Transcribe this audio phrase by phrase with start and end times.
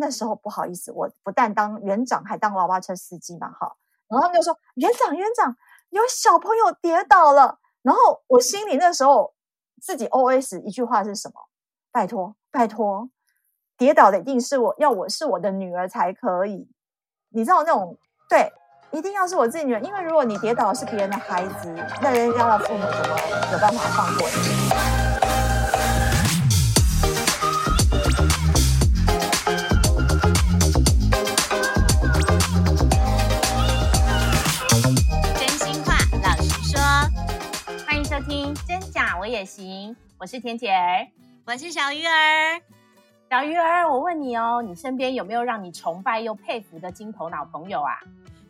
[0.00, 3.76] 那时候不好意思，我不但当园长，还当娃娃车司机嘛，哈。
[4.08, 5.54] 然后他们就说：“园长，园长，
[5.90, 9.34] 有小朋友跌倒了。”然后我心里那时候
[9.80, 11.34] 自己 OS 一句话是什么？
[11.92, 13.08] 拜托，拜托，
[13.78, 16.68] 跌倒的一定是我，要我是我的女儿才可以。
[17.28, 17.96] 你知道那种
[18.28, 18.52] 对，
[18.90, 21.72] 一定要是我自己女儿，因为如果你跌倒的是别人的孩子，
[22.02, 23.16] 那人家的父母怎么
[23.52, 24.99] 有办法放过你？
[39.18, 41.06] 我也行，我是田姐儿，
[41.44, 42.62] 我是小鱼儿。
[43.28, 47.98] 小鱼儿，我问你哦，你身边有没有让你崇拜又佩服的金头脑朋友啊？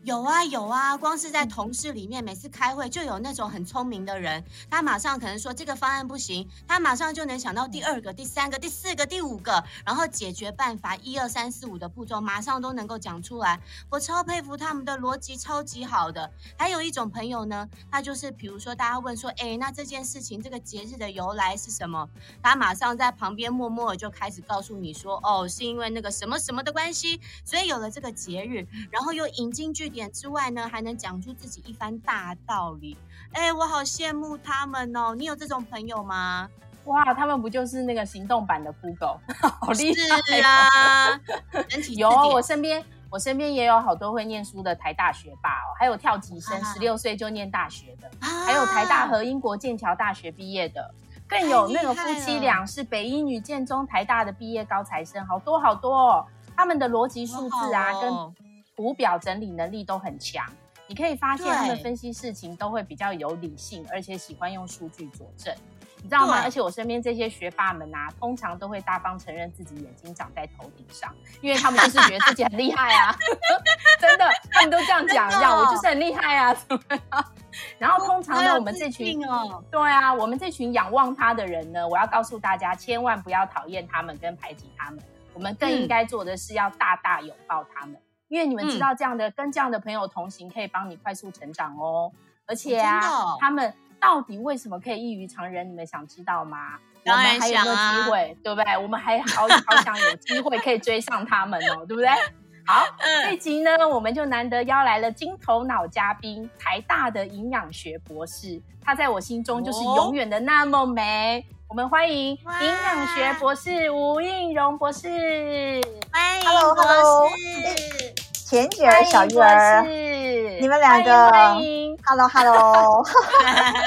[0.03, 13.61] 有啊有啊，光是在同事里面，每次开会就有那种很聪明的人，他马上可能说这个方案不行，他马上就能想到第二个、第三个、第四个、第五个，然后解决办法一二三四五的步骤，马上都能够讲出来。
[13.91, 16.33] 我超佩服他们的逻辑，超级好的。
[16.57, 22.09] 还有一种朋友呢，他就是比如说大家问说，哎，那这件事情这个节日的由来是什么？
[22.43, 29.90] 他马上在旁边默默的就开始告诉你说，哦，是因为那个什么什么的关系，所以有了这个节日，然后又引经据。
[29.91, 32.97] 点之外呢，还能讲出自己一番大道理。
[33.33, 35.15] 哎，我好羡慕他们哦！
[35.15, 36.49] 你有这种朋友吗？
[36.85, 39.21] 哇，他们不就是那个行动版的 Google，
[39.61, 41.21] 好厉害啊！
[41.95, 50.93] 有，我身边我身边也有好多会念书的台大学霸哦，还有跳级生，十六岁就念大学的，啊、还有台大和英国剑桥大学毕业的，
[51.29, 56.27] 更有那个夫妻俩是北一女、建中、台大的毕业高材生，好多好多哦！
[56.57, 58.50] 他们的逻辑数字啊，哦、跟
[58.81, 60.43] 图表整理能力都很强，
[60.87, 65.55] 你可以发现他们分析事情都会比较有理性，而且喜欢用数据佐证，
[65.99, 66.41] 你知道吗？
[66.43, 73.15] 而且我身边这些学霸们啊，通常都会大方承认自己眼睛长在头顶上，因为他们就是觉得自己很厉害啊，
[74.01, 76.83] 真的，他们都这样讲，这样我就是很厉害啊，怎么
[77.13, 77.25] 样？
[77.79, 85.05] 然后通常呢，我们这群哦，对啊，我们这群仰望他的人呢，我要告诉大家，千万不要讨厌他们跟排挤他们，
[85.35, 87.95] 我们更应该做的是要大大拥抱他们。
[88.31, 92.11] 因为你们知道，这样的、嗯、跟这样的朋友同行，可以帮你快速成长哦。
[92.47, 95.69] 而且啊，哦、他们到底为什么可以异于常人？
[95.69, 96.79] 你们想知道吗？
[97.05, 97.65] 当然想啊。
[97.65, 98.37] 我们还有没有机会？
[98.45, 98.79] 对不对？
[98.79, 102.09] 我们还好好想有机会可以追上他们哦，对不对？
[102.65, 111.45] 好， 嗯、这集呢，我们就难得邀来了金头脑嘉宾，台大的营养学博士，他在我心中就是永远的那么美。
[111.49, 112.39] 哦、我们欢迎营
[112.85, 115.09] 养学博士吴映蓉博士，
[116.13, 117.29] 欢迎，Hello Hello，
[118.51, 119.85] 恬姐儿、小鱼儿，
[120.61, 123.07] 你们两个欢迎，Hello Hello，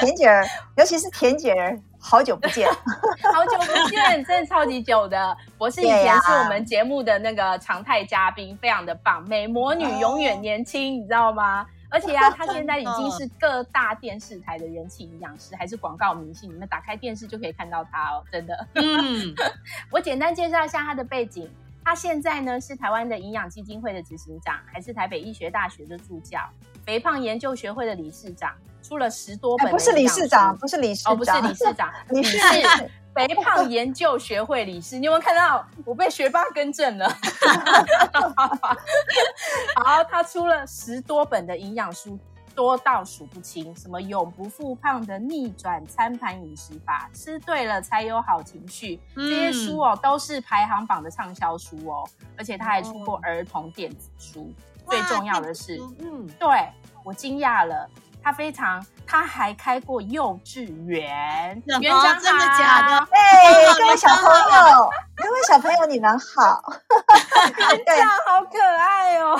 [0.00, 0.42] 田姐儿，
[0.76, 1.78] 尤其是田姐儿。
[2.00, 2.66] 好久不见，
[3.34, 5.36] 好久不见，真的超级久的。
[5.58, 11.66] 我是以前是我们节目的那个常态嘉宾，非常的棒，美魔女永远年轻，你知道吗？
[11.90, 18.66] 而且啊， 她现在已经是各大电视台的人气营养师，还是广告明星，你们打开电视就可以看到她哦，真的。
[18.76, 19.34] 嗯，
[19.92, 21.50] 我简单介绍一下她的背景，
[21.84, 26.40] 她现在呢是台湾的营养基金会的执行长，还是台北医学大学的助教，
[26.84, 28.52] 肥胖研究学会的理事长。
[28.82, 32.36] 出了十多本，不是理事长，不是理事长，哦，不是理事长， 你是
[33.14, 34.98] 肥胖研究学会理事。
[34.98, 37.08] 你有没有看到我被学霸更正了？
[39.76, 42.18] 好，他出了十多本的营养书，
[42.54, 54.52] 多到数不清，什么永不复胖的逆转餐盘饮食法，吃对了才有好情绪，嗯、这些书哦都是排行榜的畅销书哦，而且他还出过儿童电子书。
[54.86, 56.68] 哦、最重要的是，嗯，对，
[57.02, 57.88] 我惊讶了。
[58.22, 63.08] 他非常，他还开过幼稚园，园长真的假的？
[63.10, 66.62] 哎， 各位小朋友，各位小朋友，你们好，
[67.58, 69.38] 园长好可爱哦！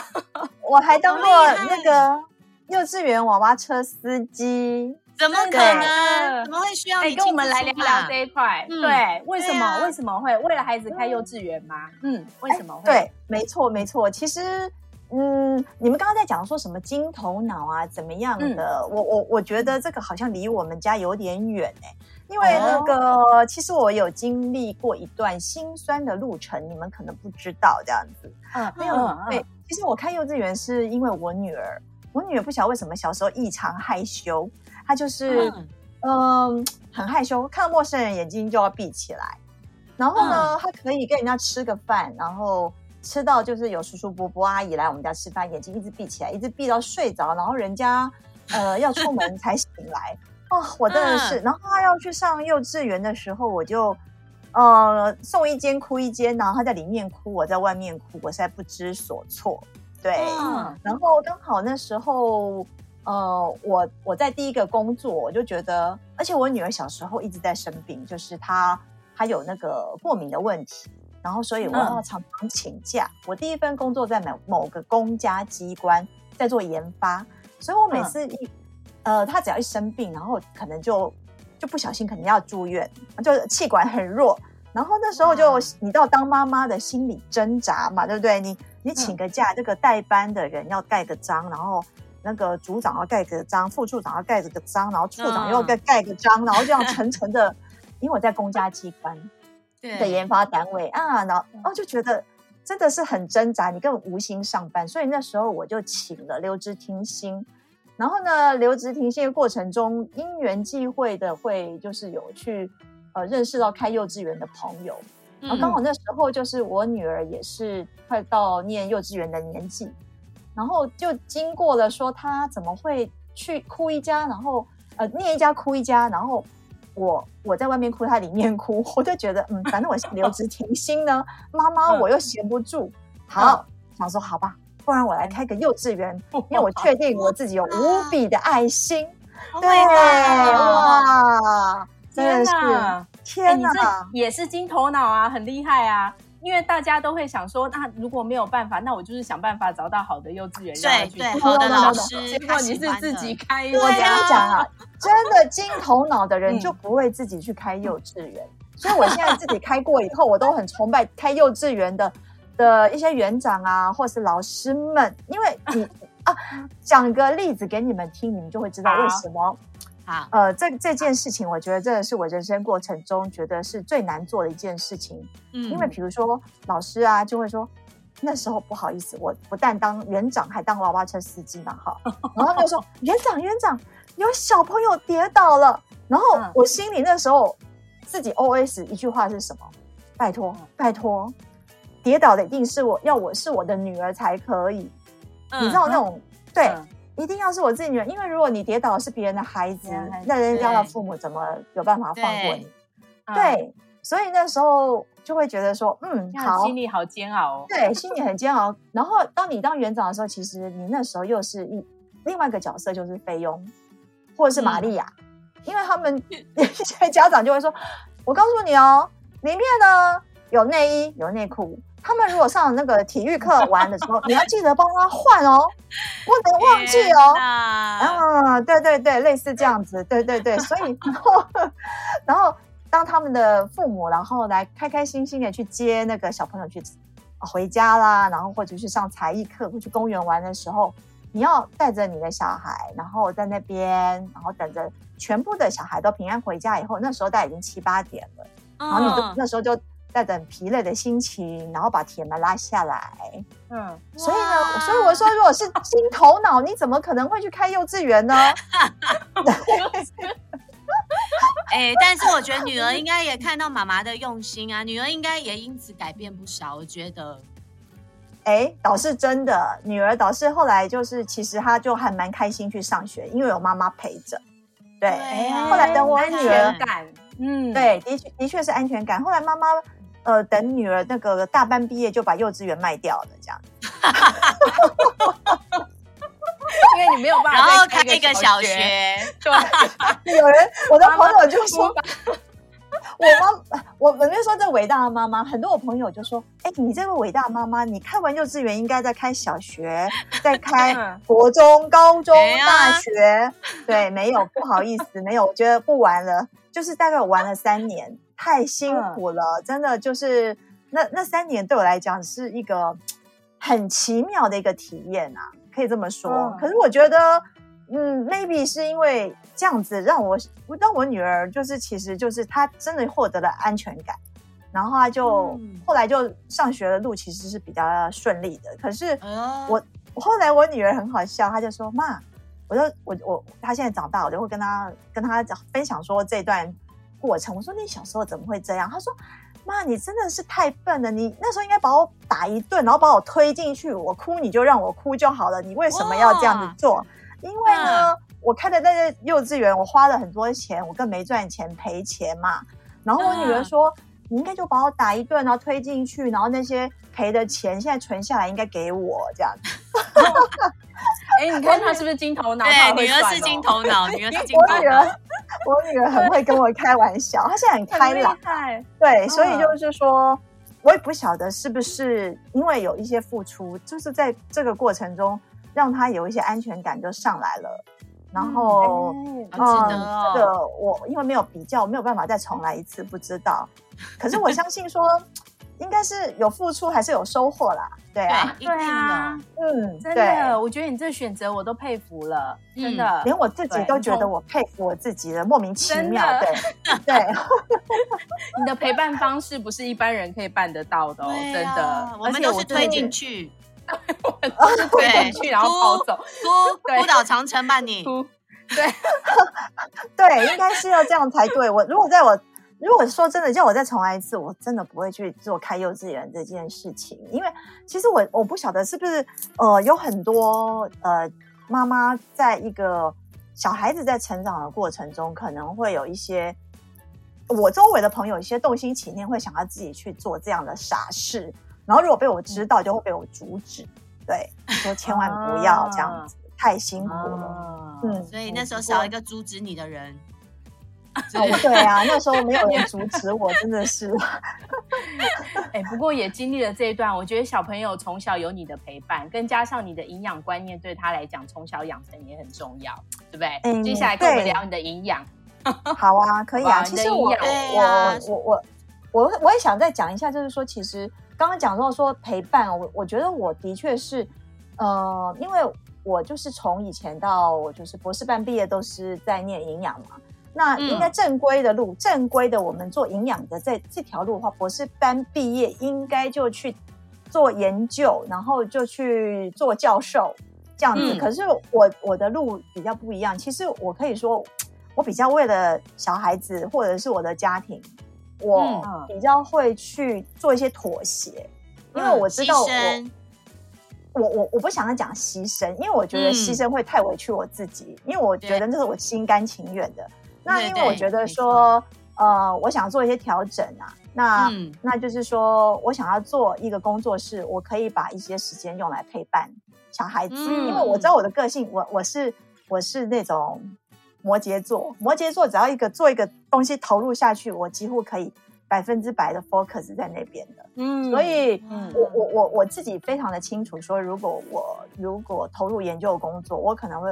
[0.61, 1.27] 我还当过
[1.67, 2.23] 那个
[2.69, 6.45] 幼稚园娃娃车司机，怎么可能？
[6.45, 7.15] 怎么会需要你？
[7.15, 8.67] 跟我们来聊聊这一块。
[8.69, 9.81] 对，为什么？
[9.85, 11.91] 为什么会为了孩子开幼稚园吗？
[12.03, 12.83] 嗯，为什么会？
[12.85, 14.71] 对，没错，没错，其实。
[15.17, 18.81] 嗯，你们刚刚在讲说什么金头脑啊，怎么样的？
[18.81, 21.97] 嗯、我我我觉得这个好像离我们家有点远哎、欸，
[22.27, 28.33] 因为那个、哦、其实我有经历过一段心酸的路程，你们可能不知道这样子。
[28.55, 28.97] 嗯，没有
[29.31, 31.81] 对，嗯、其实我开幼稚园是因为我女儿，
[32.15, 34.49] 我女儿不晓得为什么小时候异常害羞，
[34.87, 35.51] 她就是
[36.01, 36.09] 嗯、
[36.55, 39.37] 呃、很害羞，看到陌生人眼睛就要闭起来，
[39.99, 42.73] 然后呢，嗯、她可以跟人家吃个饭，然后。
[43.07, 48.11] 吃到就是有叔叔伯伯阿姨来我们家吃饭，眼睛一直闭起来，一直闭到睡着，然后人家
[48.49, 50.17] 呃要出门才醒来。
[50.49, 51.39] 哦，我真的是。
[51.41, 53.95] 然后她要去上幼稚园的时候，我就
[54.53, 59.63] 呃，送一间哭一间，然后他在里面哭，我在外面哭，我实在不知所措。
[60.05, 62.67] 对，嗯、然后刚好那时候，
[63.05, 68.79] 呃，我我在第一个工作，我就觉得，而且我女儿小时候一直在生病，就是她
[69.17, 70.91] 她有那个过敏的问题，
[71.23, 73.11] 然后所以我要常常请假。
[73.11, 76.07] 嗯、我第一份工作在某某个公家机关，
[76.37, 77.25] 在做研发，
[77.59, 78.51] 所以我每次一、
[79.05, 81.11] 嗯、呃，她只要一生病，然后可能就
[81.59, 82.91] 就不小心可能要住院，
[83.23, 84.39] 就气管很弱，
[84.71, 88.39] 然后那时候就、嗯、你知道当妈妈的心理挣扎嘛，对不对？
[88.39, 88.55] 你。
[88.85, 91.83] 你请个假，这个代班的人要盖个章，然后
[92.23, 97.57] 那个组长要盖个章，副处长要盖这个章，然后处长又要盖盖个章，然后这样层层的。
[98.01, 99.17] 因为我在公家机关
[99.81, 102.23] 的研发单位啊，然后哦就觉得
[102.63, 107.45] 真的是很挣扎，你根本无心上班，所以那时候我就请了留职停薪。
[107.97, 112.71] 然后呢，留职停薪的过程中，因缘际会的会就是有去
[113.15, 114.95] 呃认识到开幼稚园的朋友。
[115.47, 119.91] 然后刚好那时候就是我女儿也是快到念幼稚园的年纪，
[120.55, 126.43] 然后就经过了说她怎么会去哭一家，然后呃念一家哭一家，然后
[126.95, 132.91] 我我在外面哭，她里面哭，我就觉得嗯，反正我留职停薪呢，妈妈我又闲不住，
[133.27, 133.67] 好
[133.99, 136.19] 想说好吧，不然我来开个幼稚园，
[136.49, 139.07] 因为我确定我自己有无比的爱心，
[139.61, 139.69] 对
[140.55, 143.07] 哇，真的是。
[143.25, 143.73] 天哪，欸、
[144.13, 146.15] 你这也是金头脑啊，很厉害啊！
[146.43, 152.29] 因为大家都会想说，那如果没有办法，那我就是想办法找到好的幼稚园，对对，好的老师。
[152.29, 153.99] 结果你是自己开，我跟你
[154.29, 154.67] 讲啊，
[155.01, 158.45] 真的金头脑的人就不会自己去开幼稚园。
[158.45, 162.13] 嗯、所以我现在自己开过以后，我都很崇拜开幼稚园的
[162.59, 165.83] 的一些园长啊，或是老师们，因为你
[166.25, 166.37] 啊，
[166.83, 169.59] 讲个例子给你们听，你们就会知道为什么。
[170.07, 175.27] 好，呃，这这件事情，我觉得真的是我人生过程中觉得是最难做的一件事情。
[175.53, 177.69] 嗯，因为比如说老师啊，就会说
[178.21, 181.97] 那时候不好意思，我不但当园长，还当娃娃车司机嘛，哈。
[182.37, 183.81] 然后就说园长，园长，
[184.17, 185.83] 有小朋友跌倒了。
[186.07, 187.57] 然后我心里那时候
[188.07, 189.67] 自己 OS 一句话是什么？
[190.19, 191.33] 拜托，拜托，
[192.03, 194.91] 跌倒的一定是我要我是我的女儿才可以。
[195.61, 196.21] 你知道那种
[196.53, 196.71] 对。
[197.17, 199.91] 一定要是我自己女儿，因为如果你跌倒是别人的孩子，
[200.27, 202.69] 那人家的父母怎么有办法放过你？
[203.27, 207.67] 对，对，所以那时候就会觉得说，嗯，好，心里好煎熬哦。
[207.69, 208.75] 对，心里很煎熬。
[208.93, 211.87] 然后当你当园长的时候，其实你那时候又是一
[212.25, 213.65] 另外一个角色，就是菲佣
[214.37, 215.25] 或者是玛利亚，嗯、
[215.65, 217.73] 因为他们 一些家长就会说，
[218.25, 219.09] 我告诉你哦，
[219.43, 220.21] 里面呢
[220.51, 221.79] 有内衣有内裤。
[222.07, 225.59] 他们如果上那个体育课玩的时候，你要记得帮他换哦，
[226.27, 227.35] 不能忘记哦。
[227.39, 230.59] 啊，对对对，类似这样子，对对对。
[230.59, 231.47] 所以，然后，
[232.27, 232.55] 然后
[232.91, 236.83] 当他们的父母，然后来开开心心的去接那个小朋友去
[237.39, 240.93] 回家啦，然后或者去上才艺课或去公园玩的时候，
[241.33, 243.89] 你要带着你的小孩，然后在那边，
[244.35, 248.47] 然后等着全部的小孩都平安回家以后，那时候大概已经七八点了，
[248.79, 249.75] 然后你就那时候就。
[250.15, 253.11] 带着很疲累的心情，然后把铁门拉下来。
[253.69, 258.35] 嗯，所以呢，所以我说，如果是金头脑，你怎么可能会去开幼稚园呢？
[261.75, 266.77] 哎，但是我觉得女儿应该也看到妈妈的用心啊，女儿应该也因此改变不少。
[266.77, 267.41] 我觉得，
[268.45, 274.41] 哎，倒是真的，女儿倒是后来就是，其实她就还蛮开心去上学，因为有妈妈陪着。
[275.01, 277.05] 对，对啊，后来等我女儿感，
[277.41, 279.21] 嗯，对，的确的确是安全感。
[279.21, 279.67] 后来妈妈。
[280.25, 283.61] 呃，等女儿那个大班毕业就把幼稚园卖掉了，这样。
[286.97, 289.17] 因为你没有办法，然后开一个小学。
[289.43, 289.53] 对，
[290.37, 291.87] 有人，我的朋友就说，
[293.19, 300.09] 我妈，我本来说这伟大的妈妈，很多我朋友就说，哎，你这位伟大的妈妈，你开完幼稚园应该再开小学，
[300.43, 300.95] 再开
[301.27, 302.35] 国中、高中、
[302.67, 303.53] 大学。
[303.87, 308.19] 对，没有，不好意思，没有，我觉得不玩了，就是大概我玩了三年。
[308.37, 310.55] 太辛苦了，嗯、真的就是
[310.91, 312.95] 那那三年对我来讲是一个
[313.61, 316.31] 很奇妙的一个体验啊，可以这么说。
[316.31, 317.41] 嗯、可是我觉得，
[317.91, 320.37] 嗯，maybe 是因为这样子让我
[320.81, 324.17] 让我女儿就是其实就是她真的获得了安全感，
[324.73, 328.77] 然后她就、嗯、后来就上学的路其实是比较顺利的。
[328.83, 329.17] 可是
[329.69, 332.21] 我、嗯、后来我女儿很好笑，她就说：“妈，
[332.69, 336.73] 我就我我他现在长大，我就会跟他跟他讲分享说这段。”
[337.25, 338.87] 过程，我说你小时候怎么会这样？
[338.91, 339.11] 他说
[339.65, 347.03] ：“妈，你真的是太笨了，你那时候应该把我打一顿，然后把我推进去，我哭你就让我哭就好了，你为什么要这样子做？
[347.41, 352.61] 因为呢，嗯、我开的那个幼稚园，我花了很多钱，我更没赚钱赔钱嘛。
[353.03, 353.89] 然后我女儿说
[354.29, 359.51] ：‘嗯、你应该就把我打一顿，然后推进去，然后那些赔的钱现在存下来应该给我这样
[361.39, 361.45] 子。
[361.45, 362.65] 哎，你看他是不是金头脑？
[362.65, 364.75] 对，女儿是金头脑，女儿是金头脑。
[364.75, 365.21] 我女儿，
[365.67, 368.37] 我女儿很会跟我开玩笑，她现在很开朗。
[368.99, 370.39] 对，所以就是说，
[370.83, 375.39] 我也不晓得是不是因为有一些付出，就是在这个过程中
[375.73, 377.85] 让她有一些安全感就上来了。
[378.33, 379.59] 然后，嗯，这
[380.41, 383.69] 个我因为没有比较，我没有办法再重来一次，不知道。
[384.19, 385.09] 可是我相信说。
[385.79, 387.89] 应该是有付出还是有收获啦？
[388.15, 396.55] 对啊，对啊，嗯，真的，我觉得你这选择我都佩服了，真的，连我自己都觉得我佩服我自己了，莫名其妙，对。
[397.05, 397.27] 对。
[398.61, 403.51] 你的陪伴方式不是一般人可以办得到的哦，真的，我们都是推进去，
[404.91, 408.05] 推进去然后跑走， 哭哭 倒长城吧你，
[408.69, 408.95] 对，
[410.17, 411.69] 对，应该是要这样才对。
[411.69, 412.39] 我如果在我。
[412.81, 417.49] 如果说真的叫我再重来一次，我真的不会去做开幼稚园这件事情，因为
[417.87, 419.27] 其实我我不晓得是不是
[419.59, 421.31] 呃有很多呃
[421.69, 423.13] 妈妈在一个
[423.55, 426.55] 小孩子在成长的过程中，可能会有一些
[427.49, 431.53] 我周围的朋友一些动心起念，会想要自己去做这样的傻事，
[431.87, 433.87] 然后如果被我知道，就会被我阻止，
[434.27, 440.15] 对，说 千万不要这样子，啊、太辛苦了，啊、嗯，所以那时候少一个阻止你的人。
[440.15, 440.34] 哦，
[441.33, 444.13] 对啊，那时候没有人 阻止我，真的是。
[445.73, 452.93] 哎，不过也经历了这一段，我觉得小朋友从小有你的陪伴，更加上你的营养观念，对他来讲从小养成也很重要，
[453.31, 453.61] 对不对？
[453.65, 455.25] 嗯，接下来跟我们聊你的营养。
[455.97, 456.83] 好啊，可以啊。
[456.83, 458.63] 其实我我我我
[459.13, 464.27] 我我也想再讲一下，就是说，其实刚刚讲到说陪伴，我我觉得我的确是，
[464.77, 465.61] 呃，因为
[466.03, 470.17] 我就是从以前到就是博士班毕业都是在念营养嘛。
[470.57, 476.75] 那应该正规的路，嗯、正规的我们做营养的，在这条路的话，博士班毕业应该就去
[477.29, 480.33] 做研究，然后就去做教授
[480.77, 481.15] 这样子。
[481.15, 481.43] 嗯、可是
[481.73, 484.45] 我我的路比较不一样，其实我可以说，
[484.95, 487.83] 我比较为了小孩子或者是我的家庭，
[488.41, 491.51] 我比较会去做一些妥协，
[491.95, 492.69] 嗯、因为我知道我
[494.23, 500.09] 我我我不想要讲牺牲，因为我觉得牺牲会太委屈我自己，嗯、因为我觉得那是我心甘情愿的。
[500.45, 501.83] 那因为我觉得说，
[502.17, 509.51] 呃，我想做一些调整啊，那、嗯、那就是说我想要做一个工作室，我可以把一些时间用来陪伴
[509.91, 512.33] 小孩子，嗯、因为我知道我的个性，我我是
[512.69, 513.61] 我是那种
[514.23, 518.33] 摩羯座，摩羯座只要一个做一个东西投入下去，我几乎可以
[518.69, 521.63] 百分之百的 focus 在那边的，嗯，所以
[521.95, 527.11] 我我我我自己非常的清楚，说如果我如果投入研究工作，我可能会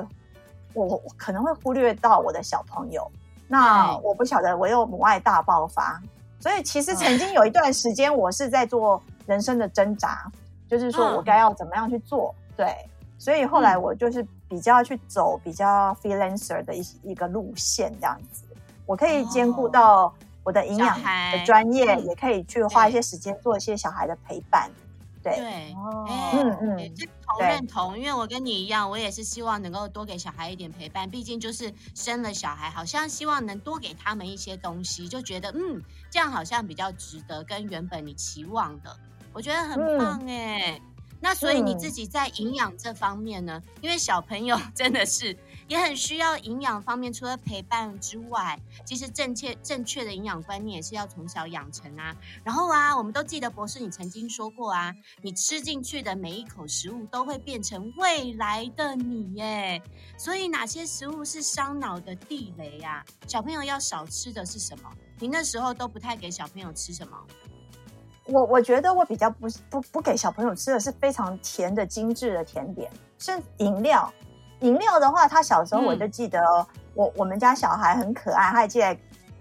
[0.74, 3.10] 我我可能会忽略到我的小朋友。
[3.52, 6.00] 那我不晓得，我又母爱大爆发，
[6.40, 10.24] 所以其实曾经有一段时间，我是在做人生的挣扎，
[10.66, 12.34] 就是说我该要怎么样去做。
[12.56, 12.74] 对，
[13.18, 18.44] 所以后来我就是比较去走比较 freelancer 的一一个路线，这样子，
[18.86, 20.10] 我可以兼顾到
[20.42, 24.70] 我的营养的专业，也可以去花一些时间做一些小孩的陪伴。
[25.22, 38.96] 对，对哦，嗯嗯，这同认同，因为我跟你一样，我也是希望能够多给小孩一点陪伴，毕竟就是生了小孩，好像希望能多给他们一些东西，就觉得嗯，这样好像比较值得，跟原本你期望的，
[39.32, 40.78] 我觉得很棒哎。
[40.78, 40.88] 嗯
[41.24, 43.62] 那所以你自己在营养这方面呢？
[43.80, 45.32] 因为小朋友 真的是
[45.72, 52.14] 也很需要营养方面，除了陪伴之外，其实正确正确的营养观念也是要从小养成啊。
[52.44, 59.80] 然后啊，我们都记得博士你曾经说过啊，你吃进去的每一口食物都会变成未来的你耶。
[60.18, 63.02] 所以哪些食物是伤脑的地雷啊？
[63.26, 64.90] 小朋友要少吃的是什么？
[65.20, 67.16] 你那时候都不太给小朋友吃什么？
[68.26, 74.12] 我我觉得我比较不不不给小朋友吃的是非常甜的精致的甜点，是饮料。
[74.62, 76.40] 饮料的话，他小时候我就记得，
[76.94, 78.96] 我、嗯、我们家小孩很可爱，他还记得，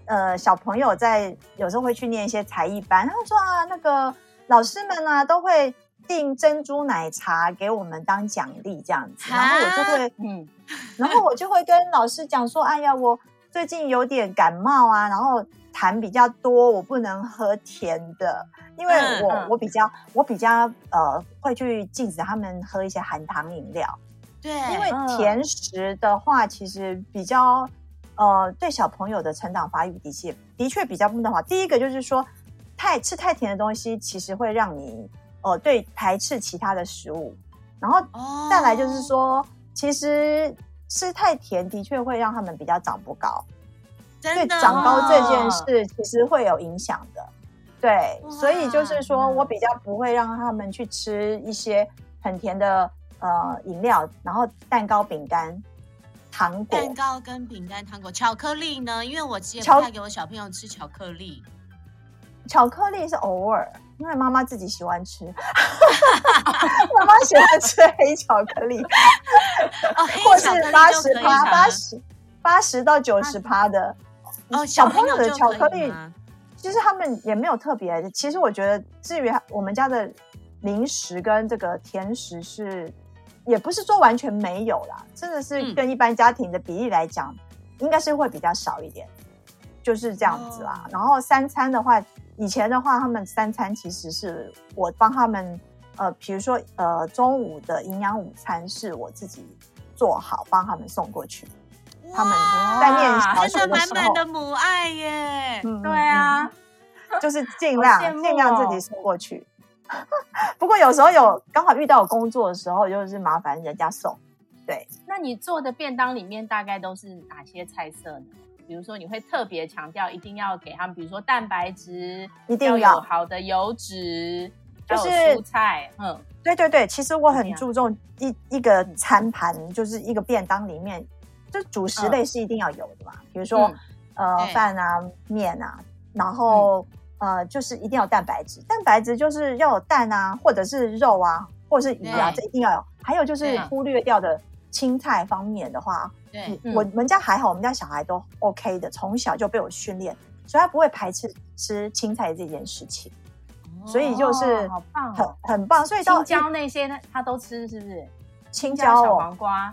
[0.06, 4.14] 呃，小朋友在有时候会去念一些才艺班，他说啊，那个
[4.48, 5.74] 老师们啊都会
[6.06, 10.48] 订珍珠奶茶给我们当奖励这样子，然后我就会嗯，
[10.98, 13.18] 然后我就会跟老师讲说，哎呀，我
[13.50, 18.46] 最近有点感冒啊，然后痰比较多，我不能喝甜的。
[18.78, 23.86] 因为我、嗯、我比较我比较呃会去禁止他们喝一些含糖饮料，
[24.42, 27.68] 对，因为甜食的话其实比较
[28.16, 31.40] 呃对小朋友的成长发育的确的确比较不能好。
[31.40, 32.26] 第一个就是说
[32.76, 35.08] 太吃太甜的东西，其实会让你
[35.42, 37.34] 呃对排斥其他的食物，
[37.78, 38.00] 然后
[38.50, 40.52] 再来就是说，哦、其实
[40.88, 43.44] 吃太甜的确会让他们比较长不高，
[44.20, 47.24] 对长高这件事其实会有影响的。
[47.80, 51.88] 对，所以就是说我比较不会让他们去吃一些
[52.20, 52.88] 很甜的
[53.22, 55.56] 呃饮料，然后蛋糕、饼干、
[56.30, 56.78] 糖果。
[56.78, 59.04] 蛋糕跟饼干、糖果、巧克力呢？
[59.04, 61.42] 因为我其实不太给我小朋友吃巧克力。
[62.48, 65.24] 巧克力是偶尔，因为妈妈自己喜欢吃。
[66.98, 72.02] 妈妈喜欢吃黑巧克力，哦，或是八十趴、八十
[72.42, 73.96] 八十到九十趴的。
[74.48, 75.92] 哦，小朋友的巧克力，
[76.56, 78.10] 其实他们也没有特别。
[78.10, 80.10] 其实我觉得，至于我们家的
[80.62, 82.92] 零食跟这个甜食是，
[83.46, 87.38] 也不是说完全没有啦，真的是跟一般家庭的比例来讲，嗯、
[87.80, 89.08] 应该是会比较少一点，
[89.82, 90.82] 就是这样子啦。
[90.84, 92.02] 哦、然后三餐的话，
[92.36, 95.60] 以前的话，他们三餐其实是我帮他们，
[95.96, 99.44] 呃，比如说呃，中午的营养午餐是我自己
[99.96, 101.48] 做好，帮他们送过去。
[102.14, 102.34] 他们
[102.80, 105.60] 在念小学的时候，满满的母爱耶！
[105.64, 106.50] 嗯、对啊，
[107.20, 109.46] 就是 尽量尽、哦、量自己送过去。
[110.58, 114.16] 不过有时候有刚好遇到有工作的时候，就是麻烦人家送。
[114.66, 118.24] 对，那你做的便当里面大概都是哪些菜色呢？
[118.66, 124.50] 比如说你会特别强调一定要给他们，比如说蛋白质，一定要，要有好的油脂，
[124.88, 125.90] 就是蔬菜。
[125.98, 131.04] 嗯，对对对，其实我很注重一一个餐盘，就是一个便当里面。
[131.50, 133.70] 就主食类是一定要有的嘛，嗯、比如说、
[134.14, 135.78] 嗯、呃饭啊面啊，
[136.14, 142.84] 然后、嗯、呃就是一定要有蛋白质，蛋白质就是要有蛋啊，或者是肉啊，或者是鱼啊，这一定要有。
[143.00, 144.40] 还有就是忽略掉的
[144.72, 150.16] 青菜方面的话，对，我们家还好，我们家小孩都 OK 的，从小就被我训练，
[150.48, 153.12] 所以他不会排斥吃青菜这件事情，
[153.84, 155.86] 哦、所以就是好棒，很很棒。
[155.86, 158.04] 所以青椒那些呢他都吃是不是？
[158.50, 159.72] 青椒、小黄瓜。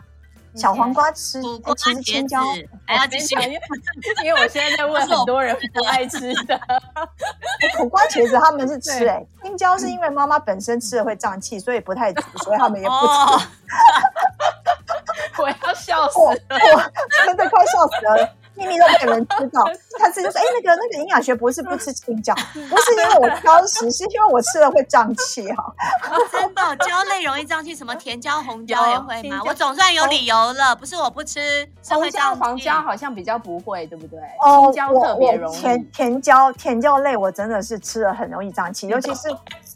[0.60, 2.44] 小黄瓜吃，欸、其实青椒
[2.86, 3.36] 还要继续，
[4.24, 6.60] 因为我现在在问很多人不爱吃的。
[7.78, 13.02] 苦瓜茄子他们是吃哎、欸，青椒是因为妈妈本身吃了会胀气，所以不太煮，所以他们也不吃。
[13.02, 13.42] 哦、
[15.44, 16.20] 我要笑死
[16.50, 16.92] 了，
[17.26, 18.36] 真的快笑死了。
[18.60, 19.64] 秘密都被人知道，
[19.98, 25.64] 他自己就说：“哎、欸，那个那个营养学博士不吃青椒， 不是因为我挑食，是因为我吃了会胀气哈。”
[26.32, 29.42] 真的，椒类容易胀气，什么甜椒、红椒也会吗？
[29.48, 34.20] 我总算有理由了，不是我不吃，红椒、黄椒好像比较不会，对不对？
[34.42, 35.58] 哦，青椒特别容易。
[35.60, 39.30] 甜甜椒、甜椒类我真的是吃了很容易胀气，尤其是